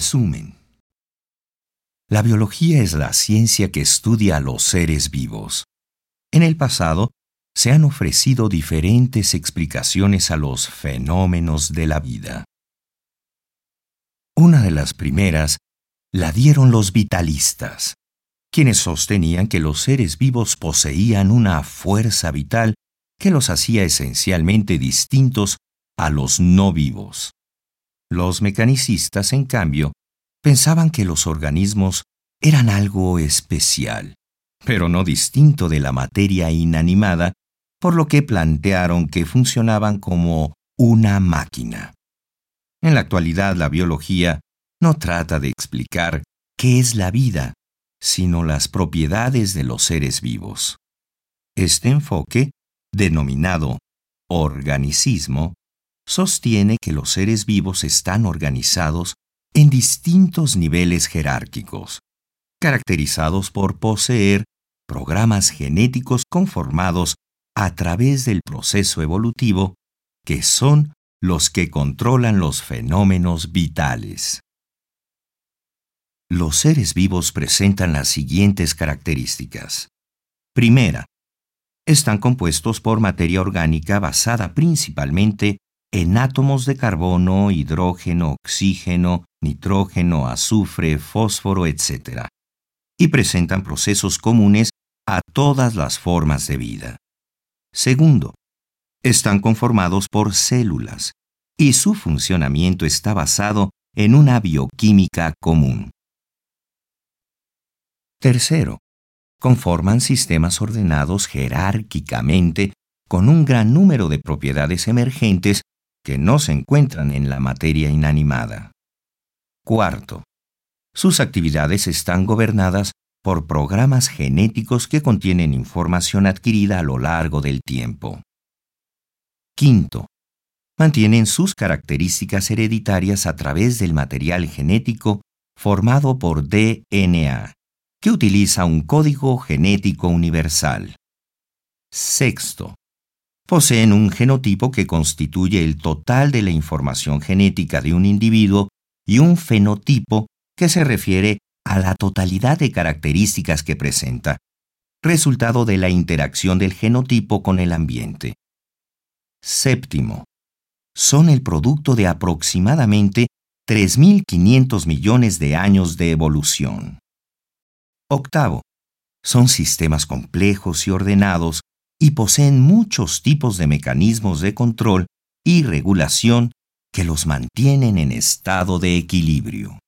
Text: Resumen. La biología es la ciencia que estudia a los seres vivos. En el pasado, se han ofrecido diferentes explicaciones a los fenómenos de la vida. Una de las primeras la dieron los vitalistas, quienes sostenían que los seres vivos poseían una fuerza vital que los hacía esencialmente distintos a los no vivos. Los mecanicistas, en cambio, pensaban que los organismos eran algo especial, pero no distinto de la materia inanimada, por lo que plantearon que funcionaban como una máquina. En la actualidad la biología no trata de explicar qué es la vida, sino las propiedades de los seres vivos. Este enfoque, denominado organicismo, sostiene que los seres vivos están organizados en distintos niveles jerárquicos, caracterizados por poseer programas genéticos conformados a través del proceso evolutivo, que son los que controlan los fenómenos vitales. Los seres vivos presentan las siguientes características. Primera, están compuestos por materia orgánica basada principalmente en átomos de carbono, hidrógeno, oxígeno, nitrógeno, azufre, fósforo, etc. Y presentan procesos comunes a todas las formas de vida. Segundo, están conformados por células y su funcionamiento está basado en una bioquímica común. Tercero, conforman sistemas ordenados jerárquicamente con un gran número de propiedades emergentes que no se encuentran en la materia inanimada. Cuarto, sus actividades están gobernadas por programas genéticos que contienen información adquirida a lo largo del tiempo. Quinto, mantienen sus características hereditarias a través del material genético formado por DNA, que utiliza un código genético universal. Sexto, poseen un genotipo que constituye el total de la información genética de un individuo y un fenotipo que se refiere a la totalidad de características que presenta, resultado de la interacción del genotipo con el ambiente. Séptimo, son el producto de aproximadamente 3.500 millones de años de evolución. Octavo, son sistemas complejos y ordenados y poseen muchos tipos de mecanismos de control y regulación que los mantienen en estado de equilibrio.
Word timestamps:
Resumen. 0.00 0.54
La 2.08 2.22
biología 2.22 2.82
es 2.82 2.94
la 2.94 3.12
ciencia 3.12 3.70
que 3.70 3.82
estudia 3.82 4.38
a 4.38 4.40
los 4.40 4.62
seres 4.62 5.10
vivos. 5.10 5.64
En 6.32 6.42
el 6.42 6.56
pasado, 6.56 7.10
se 7.54 7.70
han 7.70 7.84
ofrecido 7.84 8.48
diferentes 8.48 9.34
explicaciones 9.34 10.30
a 10.30 10.38
los 10.38 10.68
fenómenos 10.70 11.72
de 11.72 11.86
la 11.86 12.00
vida. 12.00 12.46
Una 14.34 14.62
de 14.62 14.70
las 14.70 14.94
primeras 14.94 15.58
la 16.14 16.32
dieron 16.32 16.70
los 16.70 16.94
vitalistas, 16.94 17.92
quienes 18.50 18.78
sostenían 18.78 19.48
que 19.48 19.60
los 19.60 19.82
seres 19.82 20.16
vivos 20.16 20.56
poseían 20.56 21.30
una 21.30 21.62
fuerza 21.62 22.30
vital 22.30 22.72
que 23.18 23.30
los 23.30 23.50
hacía 23.50 23.84
esencialmente 23.84 24.78
distintos 24.78 25.58
a 25.98 26.08
los 26.08 26.40
no 26.40 26.72
vivos. 26.72 27.32
Los 28.12 28.42
mecanicistas, 28.42 29.32
en 29.32 29.44
cambio, 29.44 29.92
pensaban 30.42 30.90
que 30.90 31.04
los 31.04 31.26
organismos 31.26 32.04
eran 32.40 32.70
algo 32.70 33.18
especial, 33.18 34.14
pero 34.64 34.88
no 34.88 35.04
distinto 35.04 35.68
de 35.68 35.80
la 35.80 35.92
materia 35.92 36.50
inanimada, 36.50 37.32
por 37.80 37.94
lo 37.94 38.08
que 38.08 38.22
plantearon 38.22 39.08
que 39.08 39.24
funcionaban 39.24 39.98
como 39.98 40.54
una 40.78 41.20
máquina. 41.20 41.94
En 42.82 42.94
la 42.94 43.00
actualidad 43.00 43.56
la 43.56 43.68
biología 43.68 44.40
no 44.80 44.94
trata 44.94 45.40
de 45.40 45.48
explicar 45.48 46.22
qué 46.56 46.78
es 46.78 46.94
la 46.94 47.10
vida, 47.10 47.54
sino 48.00 48.44
las 48.44 48.68
propiedades 48.68 49.52
de 49.52 49.64
los 49.64 49.82
seres 49.82 50.22
vivos. 50.22 50.78
Este 51.54 51.90
enfoque, 51.90 52.50
denominado 52.92 53.78
organicismo, 54.30 55.54
sostiene 56.06 56.78
que 56.80 56.92
los 56.92 57.10
seres 57.10 57.44
vivos 57.44 57.84
están 57.84 58.24
organizados 58.24 59.14
en 59.54 59.70
distintos 59.70 60.56
niveles 60.56 61.06
jerárquicos, 61.06 62.00
caracterizados 62.60 63.50
por 63.50 63.78
poseer 63.78 64.44
programas 64.86 65.50
genéticos 65.50 66.22
conformados 66.28 67.16
a 67.56 67.74
través 67.74 68.24
del 68.24 68.40
proceso 68.44 69.02
evolutivo, 69.02 69.74
que 70.24 70.42
son 70.42 70.92
los 71.22 71.50
que 71.50 71.70
controlan 71.70 72.38
los 72.38 72.62
fenómenos 72.62 73.52
vitales. 73.52 74.40
Los 76.30 76.56
seres 76.56 76.94
vivos 76.94 77.32
presentan 77.32 77.92
las 77.92 78.08
siguientes 78.08 78.74
características. 78.74 79.88
Primera, 80.54 81.06
están 81.86 82.18
compuestos 82.18 82.80
por 82.80 83.00
materia 83.00 83.40
orgánica 83.40 83.98
basada 83.98 84.54
principalmente 84.54 85.58
en 85.92 86.16
átomos 86.16 86.66
de 86.66 86.76
carbono, 86.76 87.50
hidrógeno, 87.50 88.36
oxígeno, 88.44 89.24
nitrógeno, 89.42 90.26
azufre, 90.26 90.98
fósforo, 90.98 91.66
etc. 91.66 92.26
Y 92.98 93.08
presentan 93.08 93.62
procesos 93.62 94.18
comunes 94.18 94.70
a 95.06 95.20
todas 95.32 95.74
las 95.74 95.98
formas 95.98 96.46
de 96.46 96.56
vida. 96.56 96.96
Segundo, 97.72 98.34
están 99.02 99.40
conformados 99.40 100.06
por 100.10 100.34
células 100.34 101.12
y 101.58 101.72
su 101.74 101.94
funcionamiento 101.94 102.86
está 102.86 103.14
basado 103.14 103.70
en 103.94 104.14
una 104.14 104.40
bioquímica 104.40 105.34
común. 105.40 105.90
Tercero, 108.20 108.78
conforman 109.40 110.00
sistemas 110.00 110.60
ordenados 110.60 111.26
jerárquicamente 111.26 112.72
con 113.08 113.28
un 113.28 113.44
gran 113.44 113.72
número 113.72 114.08
de 114.08 114.18
propiedades 114.18 114.86
emergentes 114.86 115.62
que 116.04 116.18
no 116.18 116.38
se 116.38 116.52
encuentran 116.52 117.10
en 117.10 117.28
la 117.28 117.40
materia 117.40 117.90
inanimada. 117.90 118.72
Cuarto, 119.64 120.24
sus 120.94 121.20
actividades 121.20 121.86
están 121.86 122.26
gobernadas 122.26 122.92
por 123.22 123.46
programas 123.46 124.08
genéticos 124.08 124.88
que 124.88 125.02
contienen 125.02 125.54
información 125.54 126.26
adquirida 126.26 126.78
a 126.78 126.82
lo 126.82 126.98
largo 126.98 127.40
del 127.40 127.60
tiempo. 127.62 128.22
Quinto, 129.54 130.06
mantienen 130.78 131.26
sus 131.26 131.54
características 131.54 132.50
hereditarias 132.50 133.26
a 133.26 133.36
través 133.36 133.78
del 133.78 133.92
material 133.92 134.48
genético 134.48 135.20
formado 135.58 136.18
por 136.18 136.48
DNA, 136.48 137.52
que 138.00 138.10
utiliza 138.10 138.64
un 138.64 138.80
código 138.80 139.36
genético 139.36 140.08
universal. 140.08 140.96
Sexto, 141.92 142.74
poseen 143.46 143.92
un 143.92 144.10
genotipo 144.10 144.70
que 144.70 144.86
constituye 144.86 145.62
el 145.62 145.76
total 145.76 146.30
de 146.30 146.40
la 146.40 146.50
información 146.50 147.20
genética 147.20 147.82
de 147.82 147.92
un 147.92 148.06
individuo 148.06 148.68
y 149.10 149.18
un 149.18 149.36
fenotipo 149.36 150.28
que 150.56 150.68
se 150.68 150.84
refiere 150.84 151.38
a 151.66 151.80
la 151.80 151.96
totalidad 151.96 152.60
de 152.60 152.70
características 152.70 153.64
que 153.64 153.74
presenta, 153.74 154.36
resultado 155.02 155.64
de 155.64 155.78
la 155.78 155.88
interacción 155.88 156.60
del 156.60 156.72
genotipo 156.74 157.42
con 157.42 157.58
el 157.58 157.72
ambiente. 157.72 158.34
Séptimo, 159.42 160.26
son 160.96 161.28
el 161.28 161.42
producto 161.42 161.96
de 161.96 162.06
aproximadamente 162.06 163.26
3.500 163.68 164.86
millones 164.86 165.40
de 165.40 165.56
años 165.56 165.96
de 165.96 166.12
evolución. 166.12 167.00
Octavo, 168.08 168.62
son 169.24 169.48
sistemas 169.48 170.06
complejos 170.06 170.86
y 170.86 170.92
ordenados 170.92 171.62
y 172.00 172.12
poseen 172.12 172.60
muchos 172.60 173.22
tipos 173.22 173.56
de 173.56 173.66
mecanismos 173.66 174.40
de 174.40 174.54
control 174.54 175.06
y 175.44 175.64
regulación 175.64 176.52
que 176.92 177.04
los 177.04 177.26
mantienen 177.26 177.98
en 177.98 178.12
estado 178.12 178.78
de 178.78 178.96
equilibrio. 178.96 179.78